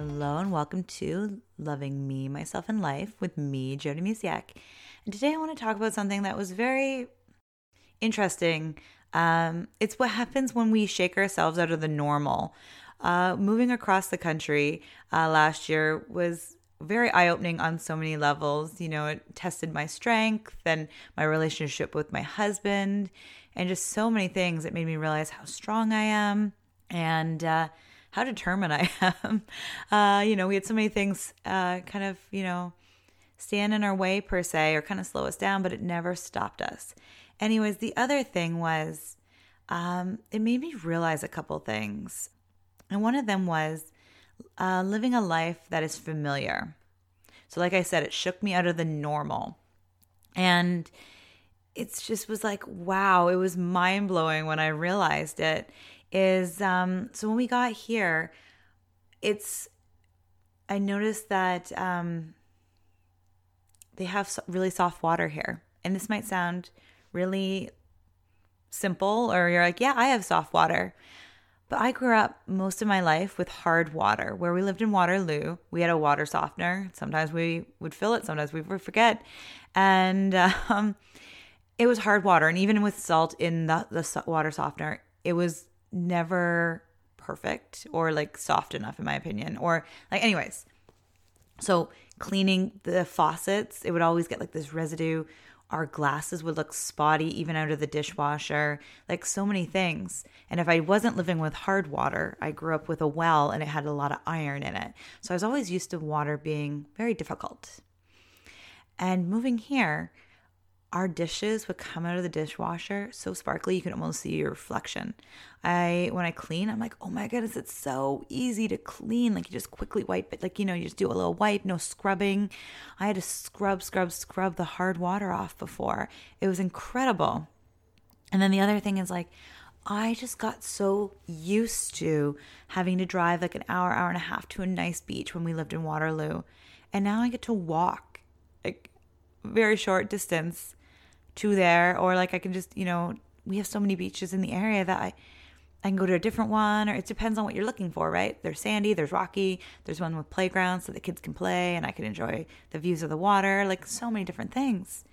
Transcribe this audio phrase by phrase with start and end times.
[0.00, 4.44] Hello and welcome to Loving Me, Myself, and Life with me, Jody Musiak.
[5.04, 7.08] And today I want to talk about something that was very
[8.00, 8.78] interesting.
[9.12, 12.54] Um, it's what happens when we shake ourselves out of the normal.
[13.02, 14.80] Uh, moving across the country
[15.12, 18.80] uh, last year was very eye opening on so many levels.
[18.80, 23.10] You know, it tested my strength and my relationship with my husband,
[23.54, 24.64] and just so many things.
[24.64, 26.54] It made me realize how strong I am
[26.88, 27.68] and uh,
[28.10, 29.42] how determined I am.
[29.90, 32.72] Uh, you know, we had so many things uh, kind of, you know,
[33.38, 36.14] stand in our way per se or kind of slow us down, but it never
[36.14, 36.94] stopped us.
[37.40, 39.16] Anyways, the other thing was
[39.70, 42.30] um, it made me realize a couple things.
[42.90, 43.92] And one of them was
[44.58, 46.76] uh, living a life that is familiar.
[47.48, 49.58] So, like I said, it shook me out of the normal.
[50.36, 50.90] And
[51.74, 55.70] it's just was like, wow, it was mind blowing when I realized it.
[56.12, 58.32] Is um, so when we got here,
[59.22, 59.68] it's,
[60.68, 62.34] I noticed that um,
[63.96, 65.62] they have really soft water here.
[65.84, 66.70] And this might sound
[67.12, 67.70] really
[68.70, 70.94] simple, or you're like, yeah, I have soft water.
[71.68, 74.34] But I grew up most of my life with hard water.
[74.34, 76.90] Where we lived in Waterloo, we had a water softener.
[76.94, 79.22] Sometimes we would fill it, sometimes we would forget.
[79.74, 80.34] And
[80.68, 80.96] um,
[81.78, 82.48] it was hard water.
[82.48, 86.82] And even with salt in the, the water softener, it was never
[87.16, 89.56] perfect or like soft enough, in my opinion.
[89.56, 90.66] Or, like, anyways.
[91.60, 95.24] So, cleaning the faucets, it would always get like this residue
[95.70, 100.24] our glasses would look spotty even out of the dishwasher, like so many things.
[100.48, 103.62] And if I wasn't living with hard water, I grew up with a well and
[103.62, 104.92] it had a lot of iron in it.
[105.20, 107.80] So I was always used to water being very difficult.
[108.98, 110.12] And moving here,
[110.92, 114.50] our dishes would come out of the dishwasher so sparkly you could almost see your
[114.50, 115.14] reflection.
[115.62, 119.34] I when I clean, I'm like, oh my goodness, it's so easy to clean.
[119.34, 121.64] Like you just quickly wipe it, like you know, you just do a little wipe,
[121.64, 122.50] no scrubbing.
[122.98, 126.08] I had to scrub, scrub, scrub the hard water off before.
[126.40, 127.46] It was incredible.
[128.32, 129.28] And then the other thing is like
[129.86, 132.36] I just got so used to
[132.68, 135.44] having to drive like an hour, hour and a half to a nice beach when
[135.44, 136.42] we lived in Waterloo.
[136.92, 138.20] And now I get to walk
[138.64, 138.90] like
[139.44, 140.74] very short distance
[141.40, 143.14] to there or like I can just, you know,
[143.46, 145.12] we have so many beaches in the area that I
[145.82, 148.10] I can go to a different one or it depends on what you're looking for,
[148.10, 148.40] right?
[148.42, 151.90] There's sandy, there's rocky, there's one with playgrounds so the kids can play and I
[151.90, 155.04] can enjoy the views of the water, like so many different things.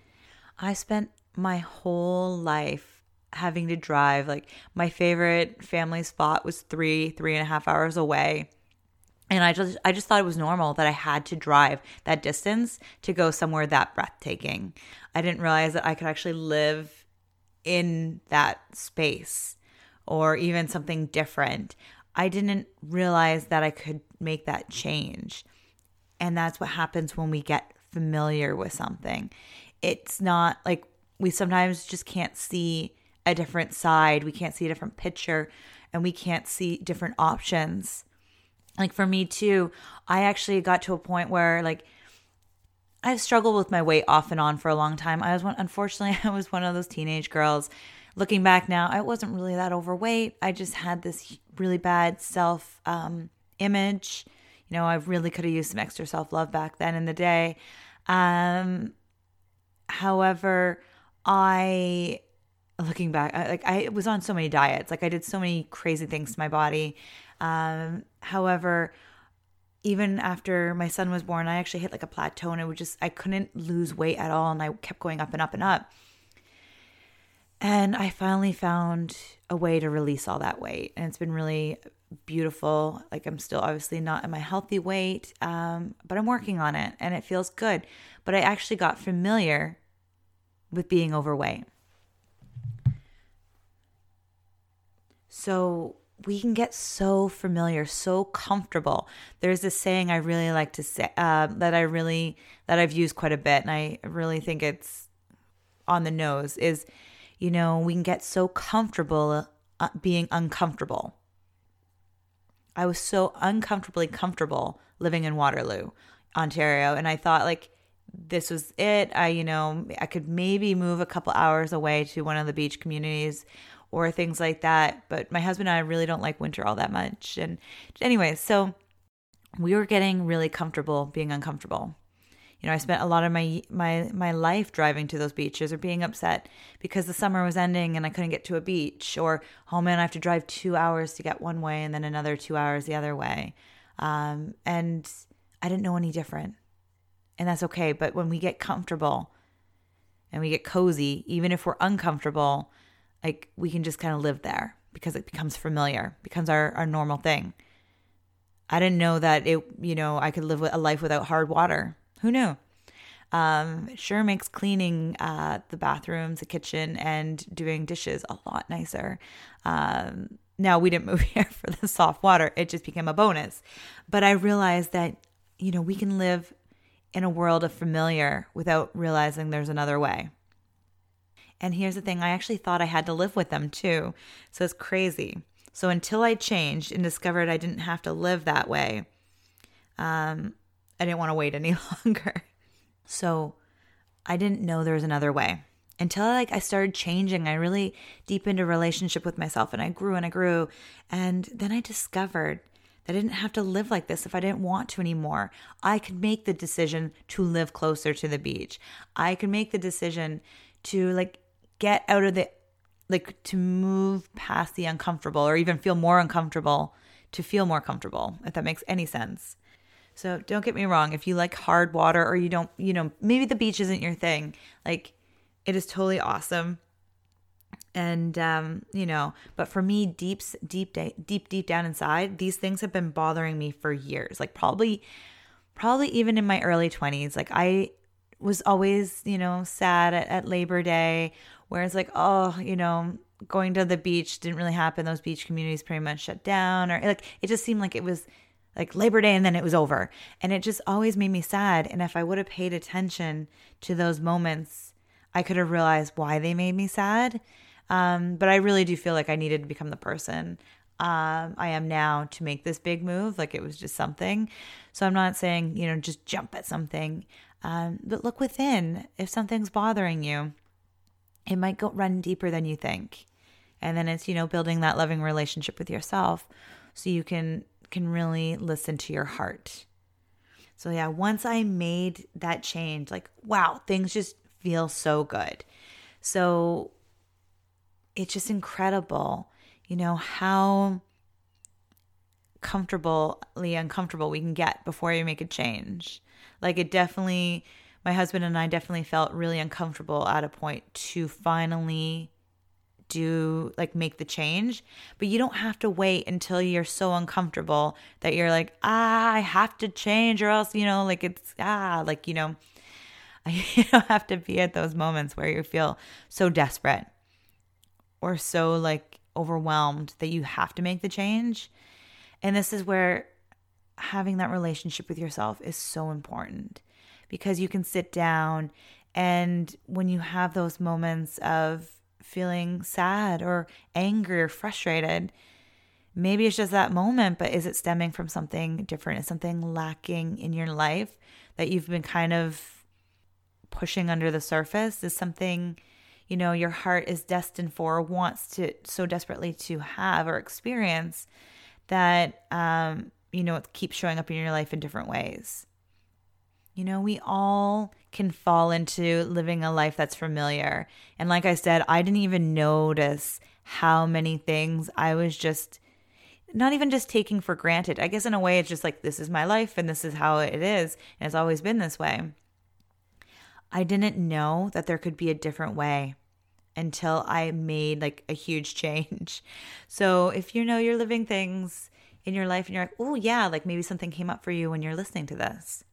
[0.60, 3.02] I spent my whole life
[3.34, 4.28] having to drive.
[4.28, 8.50] Like my favorite family spot was three, three and a half hours away.
[9.30, 12.22] And I just I just thought it was normal that I had to drive that
[12.22, 14.74] distance to go somewhere that breathtaking.
[15.14, 17.06] I didn't realize that I could actually live
[17.64, 19.58] in that space
[20.06, 21.76] or even something different.
[22.16, 25.44] I didn't realize that I could make that change.
[26.20, 29.30] And that's what happens when we get familiar with something.
[29.82, 30.86] It's not like
[31.20, 32.96] we sometimes just can't see
[33.26, 35.50] a different side, we can't see a different picture,
[35.92, 38.06] and we can't see different options
[38.78, 39.72] like for me too,
[40.08, 41.84] I actually got to a point where like
[43.04, 45.22] I've struggled with my weight off and on for a long time.
[45.24, 47.70] I was one, unfortunately, I was one of those teenage girls.
[48.16, 50.38] Looking back now, I wasn't really that overweight.
[50.42, 53.30] I just had this really bad self um,
[53.60, 54.26] image.
[54.70, 57.14] You know, I really could have used some extra self love back then in the
[57.14, 57.58] day.
[58.08, 58.94] Um,
[59.88, 60.82] however,
[61.26, 62.22] I
[62.80, 64.92] looking back, I, like I was on so many diets.
[64.92, 66.96] Like I did so many crazy things to my body.
[67.40, 68.94] Um, however,
[69.84, 72.78] even after my son was born, I actually hit like a plateau and it would
[72.78, 74.52] just, I couldn't lose weight at all.
[74.52, 75.92] And I kept going up and up and up.
[77.60, 79.18] And I finally found
[79.50, 80.94] a way to release all that weight.
[80.96, 81.78] And it's been really
[82.26, 83.02] beautiful.
[83.12, 86.94] Like I'm still obviously not in my healthy weight, um, but I'm working on it
[87.00, 87.88] and it feels good.
[88.26, 89.80] But I actually got familiar
[90.72, 91.64] with being overweight.
[95.48, 95.96] So
[96.26, 99.08] we can get so familiar, so comfortable.
[99.40, 102.36] There's this saying I really like to say uh, that I really
[102.66, 105.08] that I've used quite a bit, and I really think it's
[105.88, 106.58] on the nose.
[106.58, 106.86] Is
[107.40, 109.48] you know we can get so comfortable
[109.80, 111.16] uh, being uncomfortable.
[112.76, 115.92] I was so uncomfortably comfortable living in Waterloo,
[116.36, 117.70] Ontario, and I thought like
[118.14, 119.12] this was it.
[119.16, 122.54] I you know I could maybe move a couple hours away to one of the
[122.54, 123.46] beach communities
[123.98, 125.04] or things like that.
[125.10, 127.38] But my husband and I really don't like winter all that much.
[127.38, 127.58] And
[128.02, 128.74] anyway, so
[129.58, 131.96] we were getting really comfortable being uncomfortable.
[132.62, 135.72] You know, I spent a lot of my my my life driving to those beaches
[135.72, 136.50] or being upset
[136.80, 140.00] because the summer was ending and I couldn't get to a beach or oh man,
[140.00, 142.86] I have to drive 2 hours to get one way and then another 2 hours
[142.86, 143.54] the other way.
[144.00, 145.10] Um, and
[145.62, 146.56] I didn't know any different.
[147.38, 147.92] And that's okay.
[147.92, 149.32] But when we get comfortable
[150.32, 152.72] and we get cozy, even if we're uncomfortable,
[153.24, 156.86] like we can just kind of live there because it becomes familiar, becomes our, our
[156.86, 157.54] normal thing.
[158.70, 161.96] I didn't know that it, you know, I could live a life without hard water.
[162.22, 162.58] Who knew?
[163.32, 169.20] Um, sure makes cleaning uh, the bathrooms, the kitchen, and doing dishes a lot nicer.
[169.66, 173.62] Um, now we didn't move here for the soft water; it just became a bonus.
[174.10, 175.18] But I realized that
[175.60, 176.54] you know we can live
[177.14, 180.30] in a world of familiar without realizing there's another way.
[181.60, 184.14] And here's the thing: I actually thought I had to live with them too,
[184.52, 185.42] so it's crazy.
[185.74, 189.06] So until I changed and discovered I didn't have to live that way,
[189.98, 190.54] um,
[191.00, 191.76] I didn't want to wait any
[192.06, 192.44] longer.
[193.06, 193.56] So
[194.26, 195.64] I didn't know there was another way
[196.00, 197.48] until like I started changing.
[197.48, 197.94] I really
[198.26, 200.68] deepened a relationship with myself and I grew and I grew.
[201.10, 202.60] And then I discovered
[203.06, 205.52] that I didn't have to live like this if I didn't want to anymore.
[205.82, 208.80] I could make the decision to live closer to the beach.
[209.16, 210.42] I could make the decision
[210.84, 211.40] to like
[211.80, 212.50] get out of the
[213.10, 216.94] like to move past the uncomfortable or even feel more uncomfortable
[217.32, 219.56] to feel more comfortable, if that makes any sense.
[220.16, 223.12] So don't get me wrong, if you like hard water or you don't, you know,
[223.22, 225.14] maybe the beach isn't your thing, like
[225.66, 226.80] it is totally awesome.
[227.94, 232.82] And um, you know, but for me, deep, deep, deep, deep down inside, these things
[232.82, 234.40] have been bothering me for years.
[234.40, 235.02] Like probably,
[235.76, 237.36] probably even in my early twenties.
[237.36, 237.92] Like I
[238.40, 241.34] was always, you know, sad at, at Labor Day
[241.70, 243.18] where it's like, oh, you know,
[243.48, 245.06] going to the beach didn't really happen.
[245.06, 248.26] Those beach communities pretty much shut down, or like it just seemed like it was
[248.76, 250.10] like Labor Day and then it was over.
[250.42, 251.88] And it just always made me sad.
[251.88, 253.48] And if I would have paid attention
[253.82, 254.94] to those moments,
[255.34, 257.42] I could have realized why they made me sad.
[257.90, 260.58] Um, but I really do feel like I needed to become the person
[261.00, 263.38] um, I am now to make this big move.
[263.38, 264.50] Like it was just something.
[264.94, 267.26] So I'm not saying, you know, just jump at something.
[267.64, 269.08] Um, but look within.
[269.18, 270.54] If something's bothering you,
[271.46, 273.26] it might go run deeper than you think.
[273.82, 276.48] And then it's, you know, building that loving relationship with yourself
[276.94, 279.86] so you can can really listen to your heart.
[280.76, 285.64] So yeah, once I made that change, like wow, things just feel so good.
[286.22, 286.92] So
[288.16, 289.50] it's just incredible,
[289.88, 291.02] you know, how
[292.62, 296.22] comfortably uncomfortable we can get before you make a change.
[296.62, 297.66] Like it definitely
[298.06, 302.32] my husband and I definitely felt really uncomfortable at a point to finally
[303.10, 304.84] do like make the change.
[305.18, 309.40] But you don't have to wait until you're so uncomfortable that you're like ah i
[309.40, 312.56] have to change or else you know like it's ah like you know
[313.48, 317.06] you don't have to be at those moments where you feel so desperate
[318.22, 321.72] or so like overwhelmed that you have to make the change.
[322.42, 323.28] And this is where
[323.98, 326.82] having that relationship with yourself is so important
[327.30, 328.72] because you can sit down
[329.16, 331.90] and when you have those moments of
[332.22, 335.32] feeling sad or angry or frustrated,
[336.14, 339.20] maybe it's just that moment, but is it stemming from something different?
[339.20, 341.18] Is something lacking in your life
[341.56, 342.84] that you've been kind of
[343.72, 345.04] pushing under the surface?
[345.04, 345.80] Is something,
[346.28, 351.28] you know, your heart is destined for, wants to so desperately to have or experience
[351.88, 355.66] that, um, you know, it keeps showing up in your life in different ways?
[356.74, 360.88] You know, we all can fall into living a life that's familiar.
[361.18, 365.80] And like I said, I didn't even notice how many things I was just
[366.54, 368.00] not even just taking for granted.
[368.00, 370.14] I guess in a way, it's just like, this is my life and this is
[370.14, 370.96] how it is.
[371.20, 372.32] And it's always been this way.
[373.72, 376.16] I didn't know that there could be a different way
[376.76, 379.44] until I made like a huge change.
[379.88, 381.90] So if you know you're living things
[382.28, 384.70] in your life and you're like, oh, yeah, like maybe something came up for you
[384.70, 385.84] when you're listening to this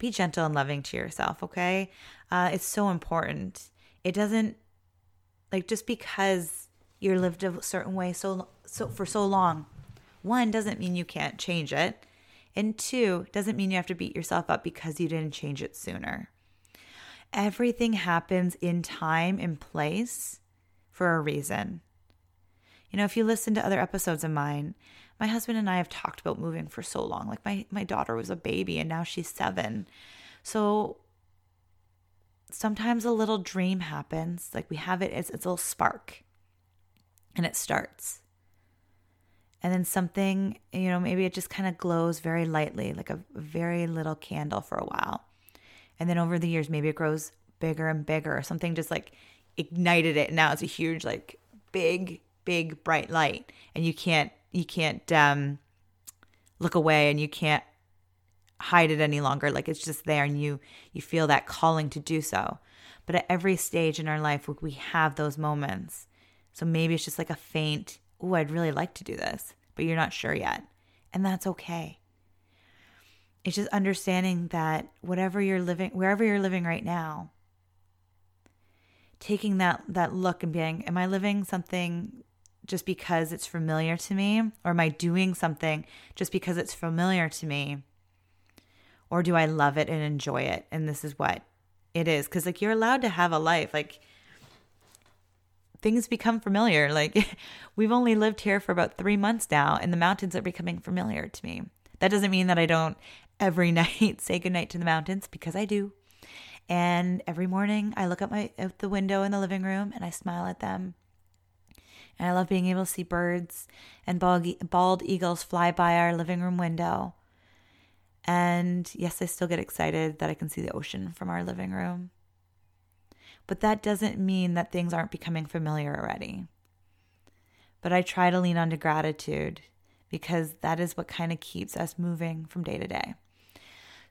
[0.00, 1.90] be gentle and loving to yourself, okay?
[2.30, 3.70] Uh, it's so important.
[4.02, 4.56] It doesn't
[5.52, 9.66] like just because you're lived a certain way so so for so long.
[10.22, 12.04] One doesn't mean you can't change it,
[12.56, 15.76] and two doesn't mean you have to beat yourself up because you didn't change it
[15.76, 16.30] sooner.
[17.32, 20.40] Everything happens in time and place
[20.90, 21.80] for a reason.
[22.90, 24.74] You know, if you listen to other episodes of mine,
[25.20, 27.28] my husband and I have talked about moving for so long.
[27.28, 29.86] Like my my daughter was a baby and now she's 7.
[30.42, 30.96] So
[32.50, 36.24] sometimes a little dream happens, like we have it as it's a little spark.
[37.36, 38.22] And it starts.
[39.62, 43.20] And then something, you know, maybe it just kind of glows very lightly, like a
[43.34, 45.24] very little candle for a while.
[45.98, 49.12] And then over the years, maybe it grows bigger and bigger, or something just like
[49.58, 50.28] ignited it.
[50.28, 51.38] And now it's a huge, like
[51.72, 53.52] big, big, bright light.
[53.74, 55.58] And you can't you can't um,
[56.58, 57.64] look away and you can't
[58.60, 59.50] hide it any longer.
[59.50, 60.60] Like it's just there and you
[60.92, 62.58] you feel that calling to do so.
[63.06, 66.06] But at every stage in our life we have those moments.
[66.52, 69.84] So maybe it's just like a faint oh i'd really like to do this but
[69.84, 70.62] you're not sure yet.
[71.12, 71.98] And that's okay.
[73.44, 77.30] It's just understanding that whatever you're living wherever you're living right now
[79.18, 82.10] taking that that look and being am i living something
[82.70, 84.40] just because it's familiar to me?
[84.64, 85.84] Or am i doing something
[86.14, 87.82] just because it's familiar to me?
[89.10, 90.66] Or do i love it and enjoy it?
[90.70, 91.42] And this is what
[91.92, 92.28] it is.
[92.28, 93.74] Cuz like you're allowed to have a life.
[93.74, 94.00] Like
[95.82, 96.92] things become familiar.
[97.00, 97.36] Like
[97.74, 101.28] we've only lived here for about 3 months now and the mountains are becoming familiar
[101.28, 101.62] to me.
[101.98, 102.96] That doesn't mean that i don't
[103.40, 105.92] every night say goodnight to the mountains because i do.
[106.68, 110.04] And every morning I look out my out the window in the living room and
[110.04, 110.94] I smile at them.
[112.20, 113.66] And I love being able to see birds
[114.06, 117.14] and bald, eagles fly by our living room window.
[118.26, 121.70] And yes, I still get excited that I can see the ocean from our living
[121.70, 122.10] room.
[123.46, 126.46] But that doesn't mean that things aren't becoming familiar already.
[127.80, 129.62] But I try to lean onto gratitude
[130.10, 133.14] because that is what kind of keeps us moving from day to day.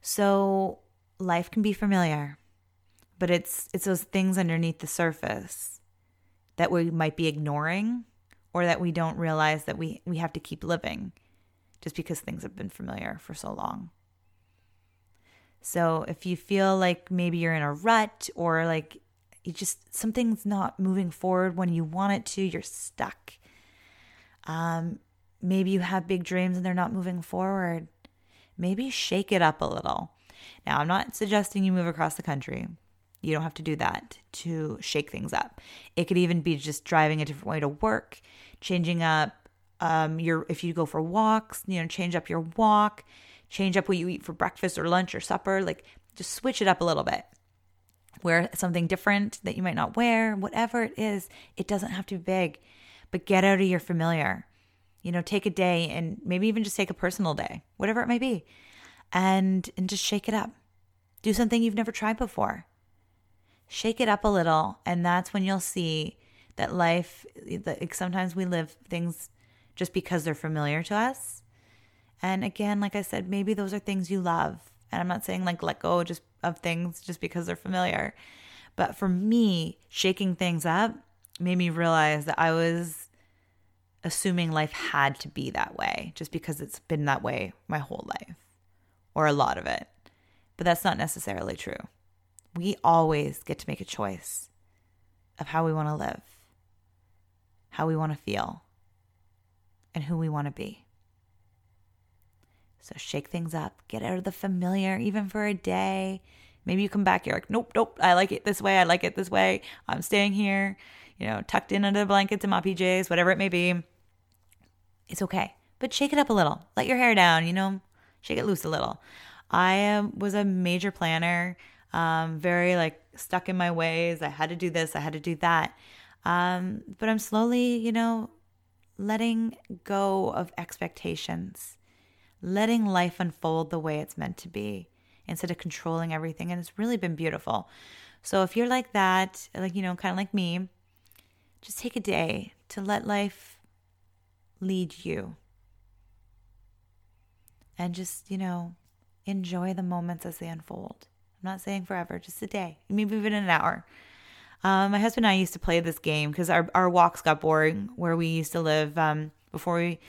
[0.01, 0.79] So
[1.19, 2.39] life can be familiar
[3.19, 5.78] but it's it's those things underneath the surface
[6.59, 8.03] that we might be ignoring
[8.51, 11.13] or that we don't realize that we we have to keep living
[11.79, 13.89] just because things have been familiar for so long.
[15.61, 18.97] So if you feel like maybe you're in a rut or like
[19.45, 23.35] you just something's not moving forward when you want it to, you're stuck.
[24.43, 24.99] Um,
[25.41, 27.87] maybe you have big dreams and they're not moving forward.
[28.57, 30.11] Maybe shake it up a little.
[30.67, 32.67] Now, I'm not suggesting you move across the country.
[33.21, 35.59] You don't have to do that to shake things up.
[35.95, 38.21] It could even be just driving a different way to work,
[38.61, 39.49] changing up
[39.81, 43.03] um, your if you go for walks, you know, change up your walk,
[43.49, 45.61] change up what you eat for breakfast or lunch or supper.
[45.61, 45.83] Like
[46.15, 47.25] just switch it up a little bit.
[48.23, 51.29] Wear something different that you might not wear, whatever it is.
[51.55, 52.59] It doesn't have to be big,
[53.11, 54.45] but get out of your familiar.
[55.01, 58.07] You know, take a day and maybe even just take a personal day, whatever it
[58.07, 58.45] may be,
[59.11, 60.51] and and just shake it up.
[61.21, 62.65] Do something you've never tried before
[63.69, 66.17] shake it up a little and that's when you'll see
[66.55, 67.25] that life
[67.65, 69.29] like sometimes we live things
[69.75, 71.43] just because they're familiar to us.
[72.21, 74.59] And again like i said maybe those are things you love.
[74.91, 78.15] And i'm not saying like let go just of things just because they're familiar.
[78.75, 80.95] But for me shaking things up
[81.39, 83.07] made me realize that i was
[84.03, 88.05] assuming life had to be that way just because it's been that way my whole
[88.07, 88.35] life
[89.13, 89.87] or a lot of it.
[90.57, 91.87] But that's not necessarily true
[92.55, 94.49] we always get to make a choice
[95.39, 96.21] of how we want to live,
[97.69, 98.63] how we want to feel,
[99.93, 100.85] and who we want to be.
[102.81, 106.21] So shake things up, get out of the familiar, even for a day.
[106.65, 109.03] Maybe you come back, you're like, nope, nope, I like it this way, I like
[109.03, 109.61] it this way.
[109.87, 110.77] I'm staying here,
[111.17, 113.83] you know, tucked in under the blankets in my PJs, whatever it may be.
[115.07, 115.55] It's okay.
[115.79, 116.65] But shake it up a little.
[116.75, 117.81] Let your hair down, you know,
[118.21, 119.01] shake it loose a little.
[119.49, 121.57] I um, was a major planner
[121.93, 124.21] um, very like stuck in my ways.
[124.21, 125.77] I had to do this, I had to do that.
[126.25, 128.29] Um, but I'm slowly, you know,
[128.97, 131.77] letting go of expectations,
[132.41, 134.89] letting life unfold the way it's meant to be
[135.27, 136.51] instead of controlling everything.
[136.51, 137.69] And it's really been beautiful.
[138.21, 140.67] So if you're like that, like, you know, kind of like me,
[141.61, 143.59] just take a day to let life
[144.59, 145.35] lead you.
[147.77, 148.75] And just, you know,
[149.25, 151.07] enjoy the moments as they unfold.
[151.41, 153.85] I'm not saying forever, just a day, maybe even an hour.
[154.63, 157.39] Um, my husband and I used to play this game because our, our walks got
[157.39, 159.99] boring where we used to live um, before we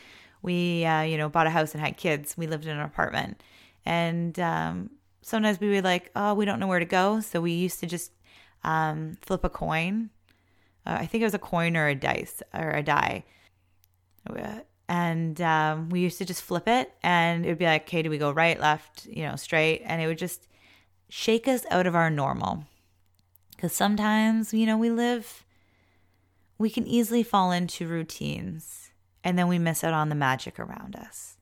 [0.42, 2.36] we uh, you know bought a house and had kids.
[2.36, 3.40] We lived in an apartment,
[3.84, 4.90] and um,
[5.22, 7.86] sometimes we would like, oh, we don't know where to go, so we used to
[7.86, 8.10] just
[8.64, 10.10] um, flip a coin.
[10.84, 13.24] Uh, I think it was a coin or a dice or a die,
[14.88, 18.10] and um, we used to just flip it, and it would be like, okay, do
[18.10, 20.48] we go right, left, you know, straight, and it would just
[21.10, 22.64] shake us out of our normal.
[23.54, 25.44] Because sometimes, you know, we live,
[26.56, 28.90] we can easily fall into routines
[29.22, 31.36] and then we miss out on the magic around us.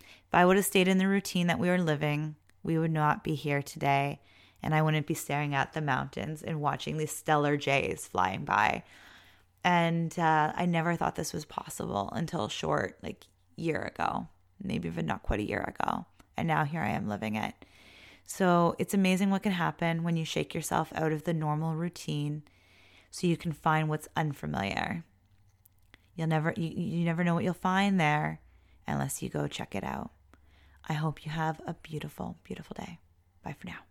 [0.00, 2.34] If I would have stayed in the routine that we were living,
[2.64, 4.20] we would not be here today.
[4.62, 8.82] And I wouldn't be staring at the mountains and watching these Steller jays flying by.
[9.64, 14.26] And uh, I never thought this was possible until short, like, year ago,
[14.62, 16.04] maybe even not quite a year ago.
[16.36, 17.54] And now here I am living it.
[18.30, 22.44] So it's amazing what can happen when you shake yourself out of the normal routine
[23.10, 25.02] so you can find what's unfamiliar.
[26.14, 28.40] You'll never you, you never know what you'll find there
[28.86, 30.12] unless you go check it out.
[30.88, 33.00] I hope you have a beautiful, beautiful day.
[33.42, 33.89] Bye for now.